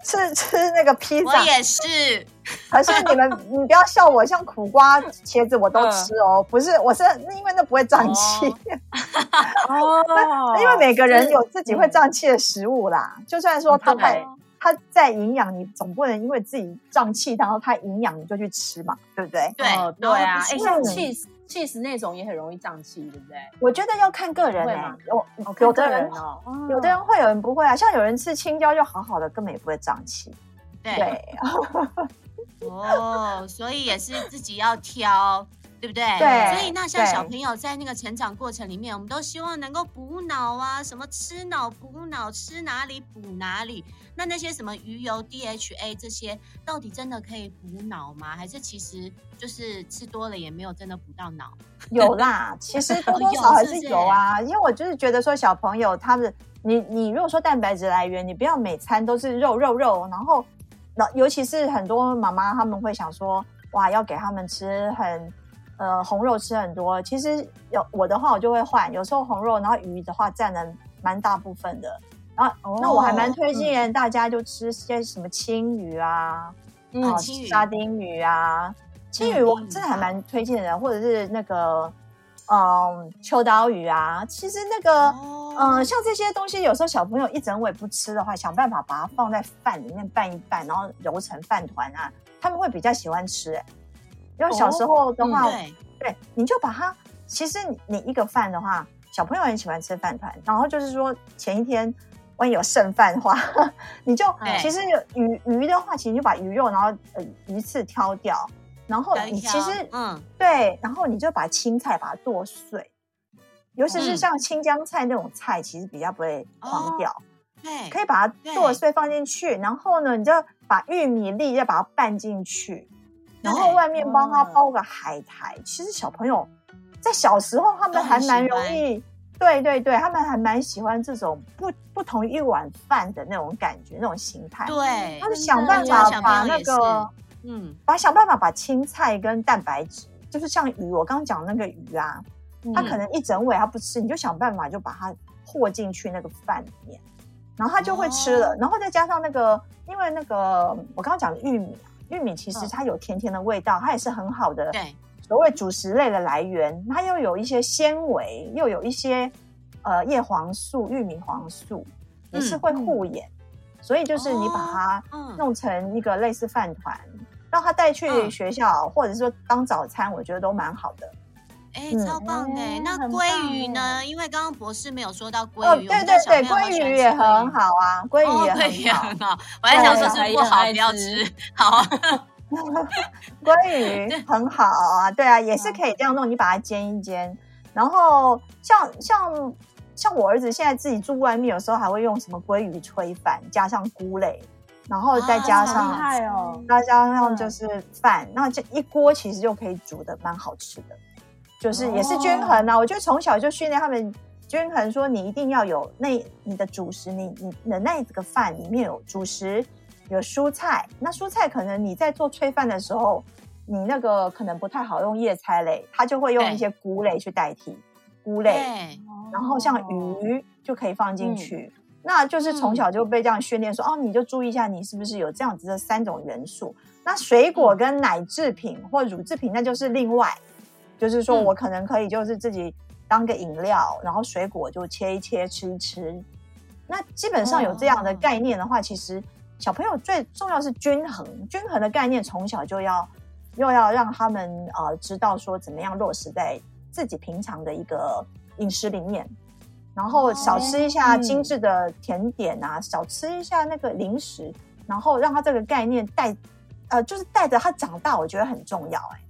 [0.04, 1.32] 吃 吃那个披萨。
[1.39, 1.82] 我也是。
[2.70, 6.46] 可是你们，你不要笑我，像苦瓜、茄子我都吃哦。
[6.50, 8.46] 不是，我是因为那不会胀气。
[9.70, 10.04] 哦，
[10.60, 13.16] 因为每个人有自己会胀气的食物啦。
[13.26, 14.26] 就算说它在
[14.60, 19.54] 它在营养，你总不能因为自己胀气，然后他营养你就去吃嘛，对不对？
[19.58, 19.68] 对
[20.00, 20.39] 对啊。
[20.39, 23.38] 哎，像 cheese cheese 那种也很容易胀气，对不对？
[23.60, 25.26] 我觉得要看个人哎，有
[25.60, 27.76] 有的人哦，有的人会，有人不会啊。
[27.76, 30.34] 像有人吃青椒就好好的，根本也不会胀气。
[30.82, 31.24] 对。
[32.68, 35.46] 哦，所以也是自己要挑，
[35.84, 36.02] 对不对？
[36.17, 36.56] 对。
[36.56, 43.84] 所以那像小朋友在那个成长过程里面，我们都希望能够补脑啊，什么吃脑补脑，吃哪里补哪里。
[44.15, 48.28] 那那些什么鱼油 DHA 这些，到底真的可以补脑吗？
[48.34, 51.52] 还是其实就是吃多了也没有真的补到脑？
[51.91, 54.39] 有啦，其实多多少少还是有啊。
[54.39, 60.46] 因为我就是觉得说小朋友他们，你你如果说蛋白质来源，你不要每餐都是肉肉肉，然后。
[60.96, 65.34] 那尤其是很多妈妈他们会想说，哇，要给他们吃很
[65.77, 67.01] 呃红肉吃很多。
[67.01, 70.65] 其实有我的话，我就会换，有时候红肉，然后鱼的话占了
[71.01, 71.99] 蛮大部分的。
[72.36, 76.53] 然后、哦、那我还蛮推荐大家就吃些什么青鱼啊，
[76.91, 78.73] 嗯，啊、沙丁鱼啊，
[79.12, 81.91] 青鱼我真的还蛮推荐的，嗯、或者是那个。
[82.51, 85.57] 嗯，秋刀鱼啊，其实那个，嗯、oh.
[85.77, 93.53] 呃，像这些东西，有时候小朋友一整尾不吃的话，想办法把它放在饭里面拌一拌，然后揉成饭团啊，他们会比较喜欢吃。
[93.53, 93.57] 因
[94.45, 95.51] 为小时候的话，oh.
[95.51, 96.95] 对，对，你就把它，
[97.27, 101.93] 其实你，你一个饭的话，小朋友很喜欢吃饭团，然后就是说前一天
[102.38, 103.38] 万一有剩饭的话，
[104.03, 108.49] 你就对其实有鱼鱼的话，其实你就把鱼肉，然后呃鱼刺挑掉。
[108.86, 112.91] 然后你其实，嗯，对，然后你就把青菜把它剁碎，
[113.75, 117.15] 尤其是像青江菜那种菜，其实比较不会黄掉，
[117.62, 119.56] 对，可以把它剁碎放进去。
[119.56, 120.34] 然后呢，你就
[120.67, 122.89] 把玉米粒再把它拌进去，
[123.43, 125.56] 然后外面帮他包个海苔。
[125.63, 126.47] 其实小朋友
[126.99, 129.03] 在小时候，他们还蛮容易，
[129.38, 134.65] 对对对，他们还蛮喜欢这种不不同一碗饭的那种感觉，那种形态。
[134.65, 137.08] 对，他就想办法把那个。
[137.45, 142.23] 嗯，把想办法把青菜跟蛋白质，就是像鱼，我刚刚讲那个鱼啊，
[142.63, 145.13] 嗯、它可能一整尾他不吃，你就想办法就把它
[145.45, 146.97] 和进去那个饭里面，
[147.58, 148.53] 然后他就会吃了。
[148.53, 151.77] 哦、然后再加上那个，因为那个我刚刚讲的玉米，
[152.13, 154.71] 玉米其实它有甜甜的味道，它也是很好的。
[154.71, 154.95] 对。
[155.26, 159.32] 所谓主食类的来源，它又有一些纤维，又有一些
[159.82, 161.86] 呃叶黄素、玉米黄素，
[162.32, 163.26] 也是会护眼。
[163.26, 165.04] 嗯、所以就是你把它
[165.38, 171.10] 弄成一个类似饭团，嗯、让他带去学校，嗯、或者说当早餐，我觉得都蛮好的。
[171.73, 172.62] 哎，超棒的！
[172.83, 174.05] 那鲑鱼呢？
[174.05, 175.88] 因为刚刚博士没有说到鲑鱼。
[175.88, 177.19] 哦，对对对，鲑鱼也很
[177.51, 179.38] 好啊，鲑鱼也很好。
[179.62, 181.33] 我还想说是不好，不要吃。
[181.55, 181.83] 好。
[183.43, 186.29] 鲑鱼很好啊，对啊，也是可以这样弄。
[186.29, 187.36] 你把它煎一煎，
[187.73, 189.53] 然后像像
[189.95, 194.39] 像我儿子现在自己住外面，有时候还会用什么鲑鱼炊饭，加上菇类，
[194.88, 195.93] 然后再加上，
[196.31, 200.95] 哦，再加上就是饭，那这一锅其实就可以煮的蛮好吃的，
[201.63, 202.78] 就是也是均衡啊。
[202.78, 204.13] 我觉得从小就训练他们
[204.49, 206.10] 均衡，说你一定要有那
[206.43, 209.65] 你的主食，你你的那这个饭里面有主食。
[210.10, 213.23] 有蔬菜，那蔬菜可能你在做炊饭的时候，
[213.65, 217.76] 你那个可能不太好用叶菜类，它就会用一些菇类去代替
[218.21, 218.99] 菇类，
[219.32, 221.71] 然后像鱼就可以放进去。
[221.73, 226.76] 嗯、那就是从小就被这样训练说，说、嗯、哦，你就注意一下，你是不是有这样子的三种元素。
[227.06, 230.30] 那水果跟奶制品或乳制品，那就是另外，
[231.10, 232.74] 就是说我可能可以就是自己
[233.08, 236.24] 当个饮料，然后水果就切一切吃一吃。
[236.88, 239.22] 那基本上有这样的概念的话，其实。
[239.60, 243.08] 小朋友最重要是均衡，均衡的概念从小就要，
[243.56, 246.60] 又要让他们呃知道说怎么样落实在
[246.92, 248.26] 自己平常的一个
[248.58, 249.26] 饮食里面，
[249.94, 254.54] 然后少吃一下精致的甜点啊，嗯、少吃一下那个零食，
[254.86, 256.36] 然后让他这个概念带，
[256.89, 259.22] 呃，就是带着他长大，我觉得很重要、欸。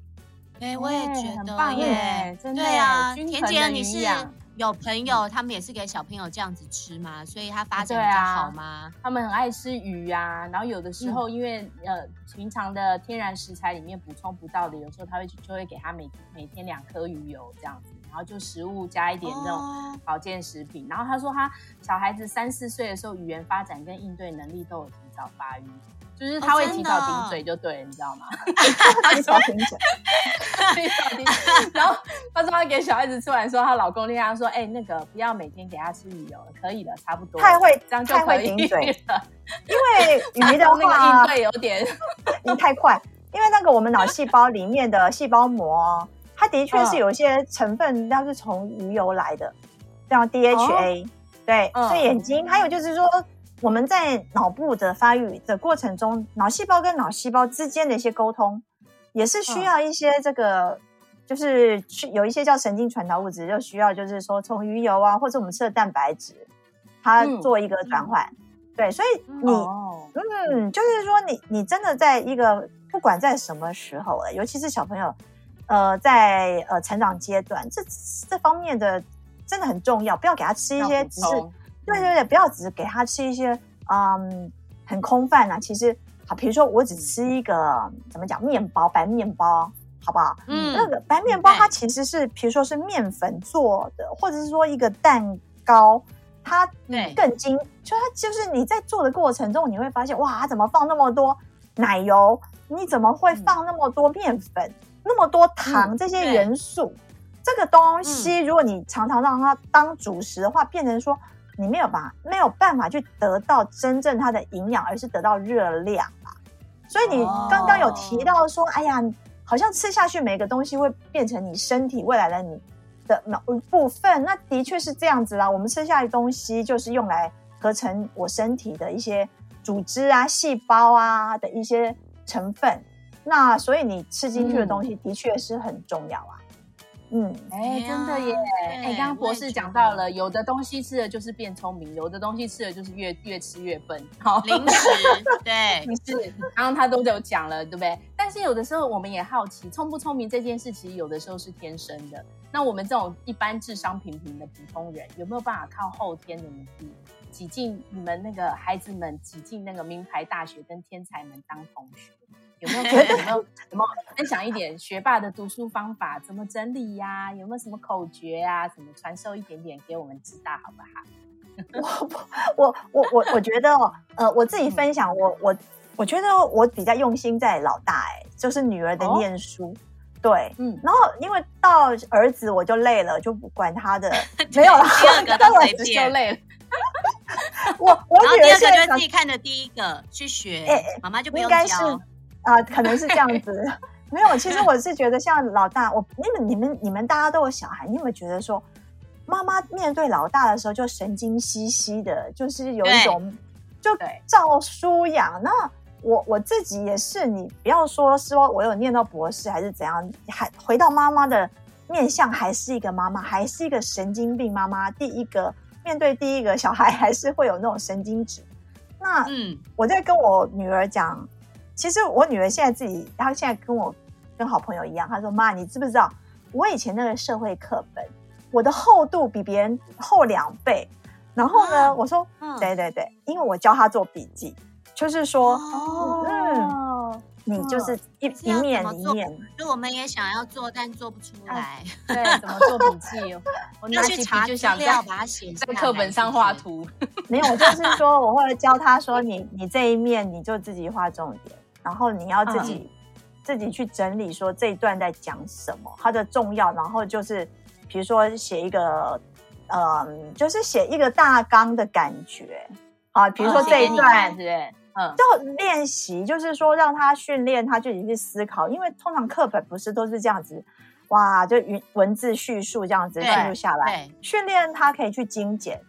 [0.63, 4.07] 哎，哎，我也觉得很棒耶，真的对啊，田姐你是。
[4.55, 7.25] 有朋友，他们也是给小朋友这样子吃吗？
[7.25, 8.63] 所以他发展比较好吗？
[8.63, 20.83] 啊、他们很爱吃鱼啊，然后有的时候因为、嗯、呃平常的天然食材里面补充不到的，有时候他会就会给他每每天两颗鱼油这样子，然后就食物加一点那种保健食品。
[20.83, 25.63] 哦、然后他说他小孩子三四岁的时候，语言发展跟应对能力都有提早发育。
[26.23, 28.25] 就是他会提早顶嘴就对了，你知道吗？
[29.13, 29.77] 提早顶嘴，
[30.73, 31.71] 提早顶嘴。
[31.73, 31.93] 然后
[32.33, 39.21] 他说他给小孩子吃完，说她老公令他说：“哎、欸，那个不要每天给他吃鱼油了，可以了，差不多。”太会这样就可以顶嘴了，
[39.67, 41.85] 因为鱼的那个应对有点
[42.43, 42.97] 你太快。
[43.33, 46.07] 因为那个我们脑细胞里面的细胞膜，
[46.37, 49.53] 它的确是有一些成分，它是从鱼油来的，
[50.09, 51.09] 像 DHA、哦。
[51.45, 53.05] 对，所以眼睛还有就是说。
[53.61, 58.61] 我们在脑部的发育的过程中，脑细胞跟脑细胞之间的一些沟通，
[59.13, 60.79] 也是需要一些这个，嗯、
[61.25, 66.35] 就是去有一些叫神经传导物质，就需要就是说从鱼油啊，或者我们吃的蛋白质，
[67.01, 68.21] 它做一个转换。
[68.23, 68.37] 嗯、
[68.75, 70.09] 对，所以你，哦、
[70.51, 75.15] 嗯，就是说你你真的在一个不管在什么时候，尤其是小朋友，
[75.67, 77.81] 呃，在呃成长阶段，这
[78.27, 79.01] 这方面的
[79.47, 81.27] 真的很重要，不要给他吃一些只是。
[81.85, 83.57] 对对对，不要只是给他吃一些
[83.91, 84.51] 嗯
[84.85, 85.59] 很空泛啊。
[85.59, 89.69] 其实好，比如说我只吃一个怎么讲面包，白面包，
[90.03, 90.35] 好不好？
[90.47, 96.01] 嗯，那个白面包它其实是，比如说是面粉做的，或者是说一个蛋糕，
[96.43, 96.65] 它
[97.13, 101.37] 更精，就它就是你在做的过程中，你会发现哇，它怎么放那么多
[101.75, 102.39] 奶油？
[102.69, 104.73] 你怎么会放那么多面粉？
[105.03, 106.93] 那么多糖这些元素？
[107.43, 111.19] 这个东西，如果你常常让它当主食的话，变成说。
[111.57, 112.13] 你没有法？
[112.23, 116.31] 没有办法去得到真正它的营养，而是得到热量啊。
[116.87, 119.01] 所以你刚刚有提到说，哦、哎呀，
[119.43, 122.61] 好像吃下去每个东西会变成你身体未来的你
[123.07, 124.23] 的某部分。
[124.23, 125.49] 那的确是这样子啦。
[125.49, 129.27] 我们吃下的东西就是用来合成我身体的一些
[129.63, 132.79] 组织啊、细胞啊的一些成分。
[133.23, 136.37] 那所以你吃进去的东西的确是很重要啊。
[137.15, 138.35] 嗯，哎，真的耶！
[138.65, 144.03] 哎，刚刚博士讲到了，有的东西吃了就是变聪明，有的东西吃了就是越越吃越笨。
[144.17, 144.87] 好，零食，
[145.43, 146.33] 对， 是。
[146.55, 147.99] 刚刚他都有讲了，对不对？
[148.17, 152.25] 但是有的时候我们也好奇，聪不聪明这件事，其实有的时候是天生的。
[152.51, 156.91] 那我们这种一般智商平平的普通人，有没有办法靠后天的努力，
[157.29, 162.11] 挤进你们那个孩子们挤进那个名牌大学，跟天才们当同学？
[162.63, 166.19] 有没有有没有 什么分享一点学霸的读书方法？
[166.19, 167.33] 怎么整理呀、啊？
[167.33, 168.67] 有没有什么口诀啊？
[168.67, 171.03] 怎么传授一点点给我们知道，好不好？
[172.55, 173.75] 我我我我我觉得，
[174.15, 175.55] 呃，我自己分享，我我
[175.95, 179.75] 我觉得我比较用心在老大、欸，哎，就是女儿的念书，哦、
[180.21, 184.11] 对，嗯，然后因为到儿子我就累了，就不管他的，
[184.55, 186.37] 没有了，第二个都随便，就累了。
[187.77, 190.65] 我我女儿现在自己看的第一个去学，
[191.01, 191.55] 妈妈就不用教。
[191.55, 191.75] 应该是
[192.43, 193.51] 啊、呃，可能是这样子。
[194.11, 198.61] 没有，其实我是觉得像老大，我你们你们你们大家都有小孩，你有没有觉得说，
[199.25, 203.35] 妈妈面对老大的时候就神经兮兮的，就是有一种
[203.81, 203.89] 就
[204.27, 205.41] 照书养。
[205.41, 205.49] 那
[206.03, 211.49] 我我自己也是，你不要说说我有念到博士还是怎样，还回到妈妈的
[211.89, 214.91] 面相还是一个妈妈，还是一个神经病妈妈。
[214.91, 215.51] 第一个
[215.83, 218.43] 面对第一个小孩，还是会有那种神经质。
[218.99, 221.27] 那嗯，我在跟我女儿讲，
[221.75, 223.93] 其实我女儿现在自己，她现在跟我。
[224.35, 226.11] 跟好朋友一样，她说：“妈，你知不知道
[226.51, 228.03] 我以前那个社会课本，
[228.51, 230.89] 我的厚度比别人厚两倍。
[231.35, 234.55] 然后呢，啊、我说，嗯、对对对，因为我教她做笔记，
[234.95, 236.25] 就是说，哦、
[237.15, 241.55] 嗯，你就是一一面一面，就我们也想要做，但做不出来。
[241.55, 243.35] 啊、对， 怎么做笔记？
[243.81, 246.87] 我拿起笔就想要把它写在课本上画图。
[247.27, 252.75] 没有，就是说，我会教他说，你你这一面你就自己画重点，然后你要自己。
[252.75, 252.89] 嗯”
[253.43, 257.45] 自己去整理说这一段在讲什么，它的重要，然后就是
[257.89, 259.19] 比如说写一个，
[259.67, 262.65] 嗯，就是写一个大纲的感觉。
[263.11, 270.63] 啊，比如说这一段，哦、对，嗯，就练习，就是说让他训练他自己去思考，因为通常课本不是都是这样子，
[271.09, 275.81] 哇，就文文字叙述这样子记录下来，训练他可以去精简，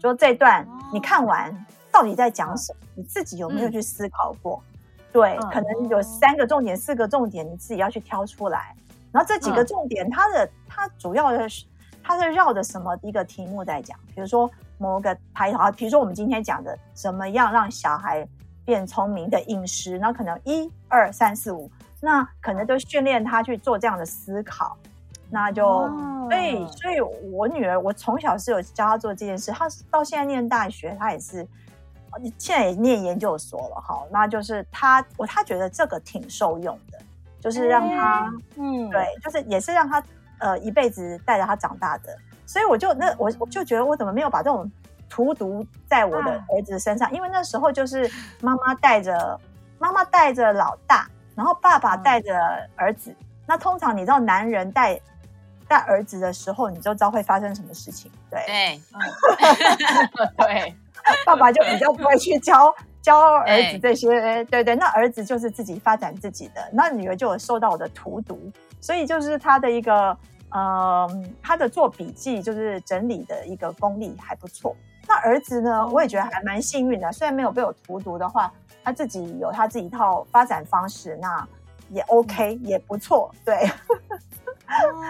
[0.00, 1.54] 说这段你看完
[1.90, 4.64] 到底在讲什么，你自己有没有去思考过？
[5.12, 8.74] 嗯对，可能有三个重点、四个重点，你自己要去挑出来。
[9.12, 11.66] 然后这几个重点，它的它主要的是
[12.02, 13.98] 它是绕着什么一个题目在讲？
[14.14, 18.26] 比如说某个排好，比如说我们今天讲的怎么样让小孩
[18.64, 21.70] 变聪明的饮食，那可能一二三四五，
[22.00, 24.76] 那可能就训练他去做这样的思考。
[25.30, 31.46] 那就所以，所以我女儿，我从小是有教她做这件事，她到现在念大学，她也是。
[32.38, 36.98] 现在也念研究所了哈，那就是他我他觉得这个挺受用的，
[37.40, 40.02] 就是让他嗯对，就是也是让他
[40.38, 44.70] 呃一辈子带着他长大的，所以我就那我我就觉得我怎么没有把这种
[45.08, 47.12] 荼毒在我的儿子身上？
[47.12, 49.38] 因为那时候就是妈妈带着
[49.78, 52.38] 妈妈带着老大，然后爸爸带着
[52.76, 53.14] 儿子。
[53.46, 54.98] 那通常你知道男人带
[55.68, 58.80] 带儿子的时候，你就知道会发生什么事情，对对
[60.36, 60.76] 对。
[61.26, 68.38] 爸爸就比较不会去教 教儿子这些，欸、对对，那儿子就是自己发展自己的，那女儿就有受到我的荼毒，
[68.80, 70.16] 所以就是他的一个，
[70.50, 71.08] 呃，
[71.42, 74.76] 他的做笔记就是整理的一个功力还不错。
[75.08, 78.52] 那儿子呢，我也觉得还蛮幸运的，虽然没有被我荼毒的话，
[78.84, 81.46] 他自己有他自己一套发展方式，那
[81.90, 83.68] 也 OK，也不错，对。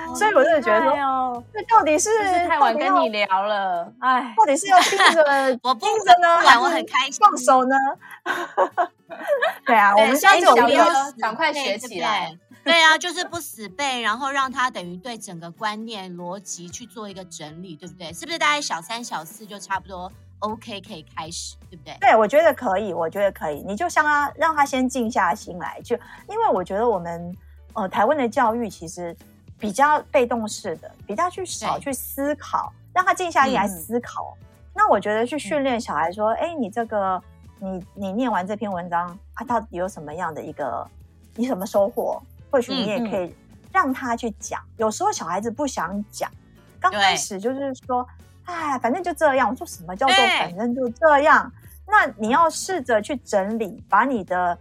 [0.08, 5.22] 哦、所以我就觉得说，这到底是，是太晚跟你聊了，哎，到底是要盯着
[5.62, 7.76] 我盯着呢，还是我很开心放手呢？
[9.66, 10.86] 对啊，对我们现在就要
[11.20, 12.36] 赶快学起来。
[12.64, 18.12] 对啊，就是不死背，然后让他等于对整个观念逻辑去做一个整理，对不对？
[18.12, 21.96] 是不是大概小三小四就差不多 OK 可以开始，对不对？
[22.00, 23.64] 对，我觉得可以，我觉得可以。
[23.66, 25.96] 你就像他，让他先静下心来，就
[26.28, 27.36] 因为我觉得我们
[27.74, 29.14] 呃台湾的教育其实。
[29.62, 34.36] 比较被动式的，比较去少去思考，让他静下心来思考。
[34.40, 37.22] 嗯、那我觉得去训练小孩说，哎、嗯，你这个，
[37.60, 40.84] 你你念完这篇文章，他到底有什么样的一个，
[41.36, 42.20] 你什么收获？
[42.50, 43.32] 或许你也可以
[43.72, 44.60] 让他去讲。
[44.60, 46.28] 嗯、有时候小孩子不想讲，
[46.80, 48.04] 刚开始就是说，
[48.46, 49.48] 哎，反正就这样。
[49.48, 51.52] 我说什么叫做反正就这样？
[51.86, 54.58] 那你要试着去整理，把你的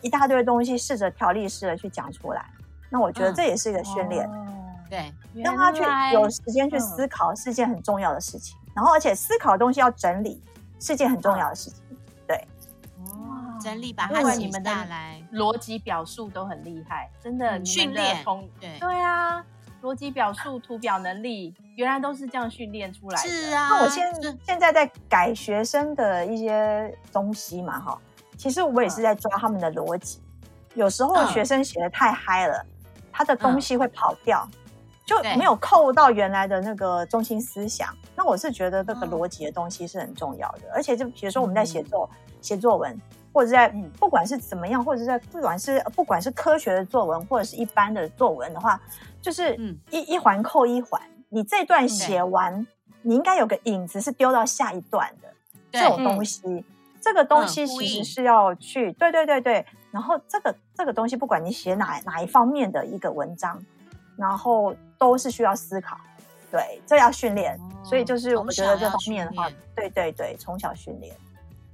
[0.00, 2.44] 一大堆东西试着条例式的去讲出来。
[2.90, 4.52] 那我觉得这也是一个训练，嗯哦、
[4.90, 5.80] 对，让他去
[6.12, 8.58] 有时间去思考是件很重要的事情。
[8.62, 10.42] 嗯、然后，而且思考的东西要整理
[10.80, 11.80] 是件很重要的事情。
[12.26, 12.36] 对，
[12.98, 18.24] 哦，整理把它写下来，逻辑表述都很厉害，真的训练。
[18.58, 19.44] 对对啊，
[19.82, 23.28] 逻辑表述、图表能力，原来都是这样训练出来的。
[23.28, 27.98] 是啊，那我现在现在在改学生的一些东西嘛，哈，
[28.36, 30.20] 其实我也是在抓他们的逻辑。
[30.74, 32.66] 有时候学生写的太嗨了。
[33.12, 34.58] 他的东西会跑掉，嗯、
[35.04, 37.96] 就没有扣到原来的那个中心思想。
[38.16, 42.08] 那我是觉得这个逻辑的东西是很重要的，嗯、而且就比如说我们在写作、
[42.40, 43.00] 写、嗯、作文，
[43.32, 43.68] 或者是在
[43.98, 48.80] 不管是怎么样，或者在不管是不管是科学的作文，或者是一般的作文的话，
[49.22, 49.56] 就是
[49.90, 51.00] 一一环扣一环。
[51.28, 52.66] 你这段写完，嗯、
[53.02, 55.28] 你应该有个影子是丢到下一段的
[55.70, 56.42] 这种东西。
[56.44, 56.64] 嗯、
[57.00, 59.64] 这个东西其实是要去，对对对对。
[59.90, 63.60] 然后这个这个东西，不管你写哪哪一方面的一个文章，
[64.16, 65.96] 然后都是需要思考，
[66.50, 71.14] 对，这要训练，哦、所以就是我觉得这方面的话，对对对，从小训练。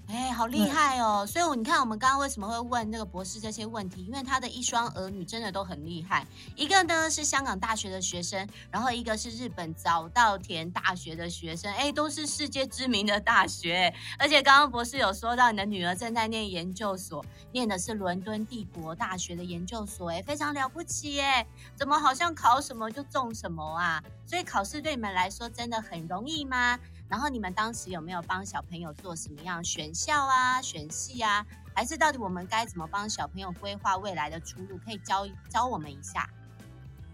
[0.08, 1.24] 哎，好厉害哦！
[1.24, 4.04] 嗯、所以你看，我们刚刚为什么会问那个博士这些问题？
[4.06, 6.24] 因为他的一双儿女真的都很厉害。
[6.54, 13.92] 一个呢是香港大学的学生，然后一个是日本早稻田大学的学生，哎，都是世界知名的大学。
[14.16, 21.44] 而且刚刚博士有说到，你的女儿正在念研究所，念的是伦敦帝国大学的研究所，哎，非常了不起耶！
[21.74, 24.00] 怎么好像考什么就中什么啊？
[24.24, 26.78] 所以考试对你们来说真的很容易吗？
[27.08, 31.44] 然后你们当时有没有帮小朋友做什么样选校啊、选系啊？
[31.74, 34.78] 还是到底我们该怎么帮小朋友规划未来的出路？
[34.84, 36.28] 可以教教我们一下。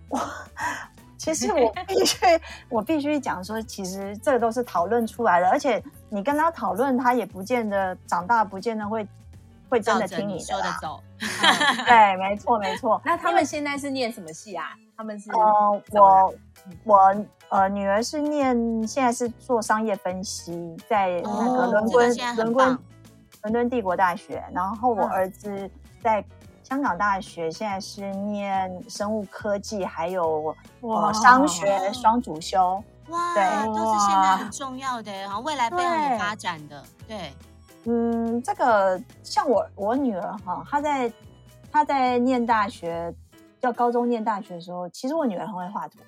[0.09, 0.21] 我，
[1.19, 2.17] 其实我必须
[2.69, 9.07] 我必须讲说，其实这都是讨论出来的，而且你跟他讨论，他也不见得长大，不见得会
[9.69, 11.03] 会真的听你的，你说的走。
[11.19, 13.01] 嗯、对，没错没错。
[13.07, 14.77] 那他们现在是念什么系啊？
[14.97, 16.35] 他们是呃，我
[16.85, 17.15] 我。
[17.53, 18.57] 呃，女儿是念，
[18.89, 22.79] 现在是做商业分析，在那个伦敦伦敦
[23.43, 24.43] 伦敦帝国大学。
[24.55, 25.71] 然后我儿子
[26.03, 26.25] 在
[26.63, 32.83] 香港大学，现在是念生物科技，还有呃商学双主修。
[33.09, 36.83] 哇，对，都是现在很重要的，然后未来非常有发展的。
[37.07, 37.35] 对，
[37.85, 41.13] 嗯，这个像我我女儿哈，她在
[41.71, 43.15] 她在念大学，
[43.61, 45.99] 叫高中念大学的时候，其实我女儿很会画图，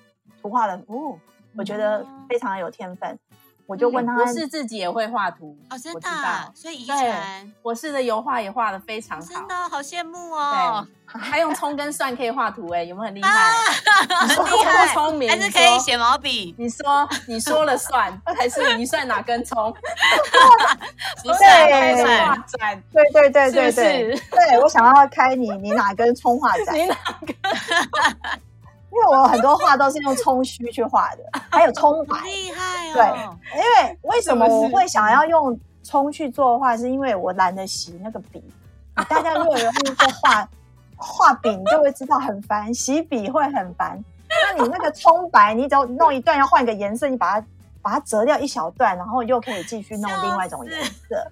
[0.45, 1.17] 图画的哦。
[1.57, 3.17] 我觉得非常有天分，
[3.65, 10.85] 我就问他，博士自己也会画图哦，真的，所以遗传，博士的油画也画的非常好，真的好羡慕哦。
[11.07, 13.53] 对，还用葱跟蒜可以画图，哎，有没有很厉害？
[14.27, 16.53] 很厉害，聪明，还是可以写毛笔？
[16.57, 19.73] 你说，你说了算，还是你算哪根葱？
[21.23, 26.75] 不是开画展，对对对对对，对我想要开你，你哪根葱画展？
[26.77, 27.35] 你哪根？
[28.95, 33.37] 因为我很多画都是用葱须去画的， 还有葱白，厉害哦。
[33.51, 38.41] 对，因为为什么我会想要用葱去做画，是因为我懒得洗那个笔。
[39.09, 40.47] 大家如果有用过画
[40.95, 44.01] 画笔，你就会知道很烦，洗笔会很烦。
[44.29, 47.47] 那你那个葱白，你只要弄一段要换个颜色，你把它
[47.81, 51.31] 把它折掉一小段，然后又可以继续弄另外一种颜色，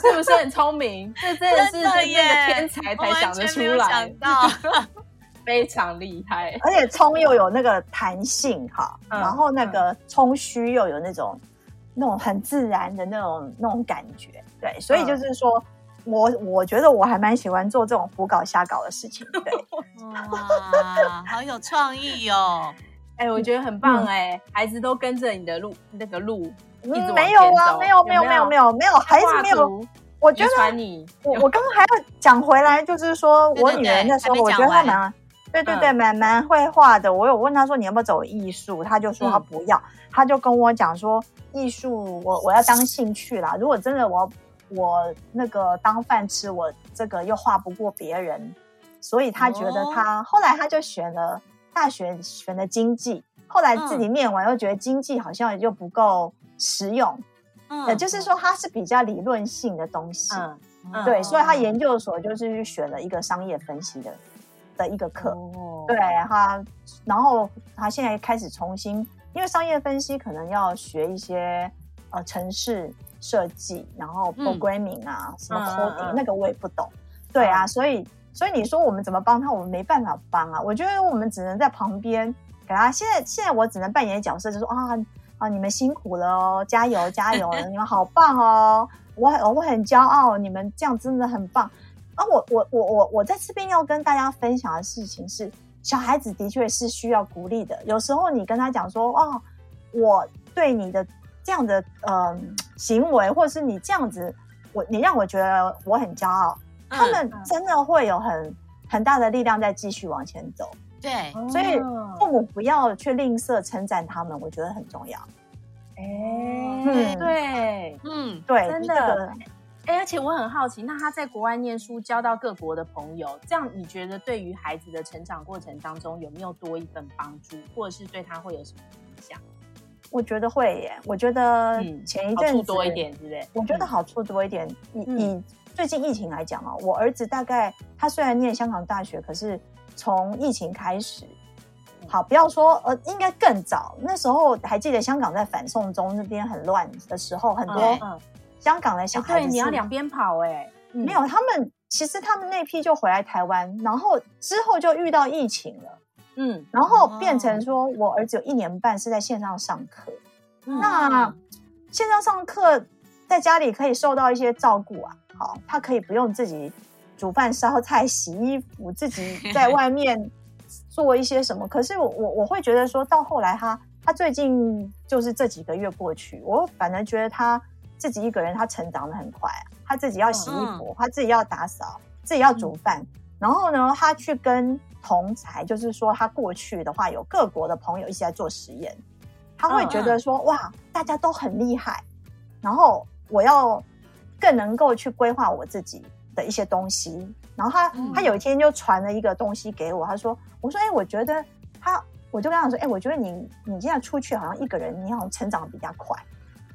[0.00, 1.14] 是不是很聪明？
[1.14, 4.12] 这 真的是那个天才才想得出来。
[5.46, 11.40] 非常厉害，而且葱又有那个弹性哈，嗯、然后那个葱须又有那种
[11.94, 15.62] 那种很自然的那种那种感觉，对，所以就是说、
[16.04, 19.40] 嗯、我我觉得我还蛮喜欢做这种胡搞瞎搞的事情，对，
[20.04, 22.74] 哇，好有创意哦，
[23.18, 29.80] 哎、欸，我觉得很棒哎、欸，嗯、孩子都跟着你的路那个路，嗯，没有啊，没有没有没有没有没有，孩子没有，
[30.18, 35.14] 我觉得你我我刚刚还要讲回来，就是说我女儿那时候，我觉得她蛮。
[35.62, 37.12] 对对对，蛮蛮、嗯、会画的。
[37.12, 43.56] 我有问他说，你要不要走艺术，他就说他不要，嗯、他就跟我讲说艺术我我要当兴趣啦。
[43.58, 44.30] 如果真的我
[44.68, 48.54] 我那个当饭吃，我这个又画不过别人，
[49.00, 51.40] 所以他觉得他、哦、后来他就选了
[51.72, 57.18] 大学选了经济，后来自己念完又觉得经济好像又不够实用，
[57.68, 60.58] 嗯，也就是说他是比较理论性的东西，嗯，
[60.92, 64.12] 嗯对，所以他研究所就是去选了一个商业分析的。
[64.76, 65.96] 的一个课，哦、对
[66.28, 66.62] 哈，
[67.04, 68.96] 然后他现在开始重新，
[69.32, 71.70] 因为商业分析可能要学一些
[72.10, 76.98] 呃城市设计，然后 programming 啊，嗯、什么 coding，、嗯、那个我也不懂，嗯、
[77.32, 82.34] 对啊，所以所以你说我们怎么帮他，我们没办法帮啊，我觉得我们只能在旁边
[82.66, 82.92] 给他。
[82.92, 84.96] 现在现在我只能扮演的角色就是说啊
[85.38, 91.70] 啊，你们辛苦了哦，加油加油，你们好棒哦，我很我很骄傲，你们这样真的很棒。
[92.16, 95.50] 啊，我我我我我在这边要跟大家分享的事情是，
[95.82, 97.78] 小孩子的确是需要鼓励的。
[97.84, 99.40] 有时候你跟他讲说，哦，
[99.92, 101.06] 我对你的
[101.44, 102.36] 这样的呃
[102.76, 104.34] 行为，或者是你这样子，
[104.72, 108.56] 我你让我觉得我很骄傲，他们真的会有很
[108.88, 110.70] 很大的力量在继续往前走。
[111.02, 111.78] 对，所以
[112.18, 115.18] 父母不要去吝啬称赞他们，我觉得很重要。
[115.98, 116.02] 哎，
[116.86, 119.32] 嗯，对，嗯，对，真的。
[119.86, 129.38] 哎，而且我很好奇，那他在国外念书，交到各国的朋友，这样你觉得对于孩子的成长过程当中有没有多一份帮助，或者是对他会有什么影响？
[130.10, 130.92] 我觉得会耶。
[131.04, 133.48] 我觉得前一阵子、嗯、好处多一点，对不对？
[133.52, 134.68] 我觉得好处多一点。
[134.92, 139.60] 以、嗯、以最近疫情来讲啊，我儿子大概他虽然念香港大学，可是
[139.94, 141.24] 从疫情开始，
[142.08, 148.20] 好，不要说呃，应该更早，那时候还记得香港在反送中那边很乱的时候，很多。
[148.66, 155.98] 香港的小孩子，对，你要两边跑哎、欸，没有，他们其实他们那批就回来台湾，然后之后就遇到疫情了，
[156.34, 160.10] 嗯，然后变成说我儿子有一年半是在线上上课，
[160.64, 161.32] 哦、那
[161.92, 162.84] 线上上课
[163.28, 166.72] 在家里可以受到一些照顾啊，好，他可以不用自己
[167.16, 170.28] 煮饭、烧菜、洗衣服，自己在外面
[170.90, 171.68] 做一些什么。
[171.68, 177.62] 可是我我我会觉得说到后来他，他他最近就是这几个月过去，我反而觉得他
[177.98, 183.04] 自己一个人他成长的很快啊，他自己要洗衣服，他自己要打扫，自己要煮饭，
[183.38, 184.78] 然后呢，他去跟。
[185.02, 188.92] 同才就是说，他过去的话有各国的朋友一起在做实验，
[189.56, 192.02] 他会觉得说哇，大家都很厉害，
[192.60, 193.80] 然后我要
[194.40, 197.32] 更能够去规划我自己的一些东西。
[197.54, 201.44] 然后他他有一天就传了一个东西给我，他说：“我说哎，我觉得
[201.80, 206.20] 他，我就跟他说，哎，我觉得你你现在出去好像一个人，你好像成长得比较快。”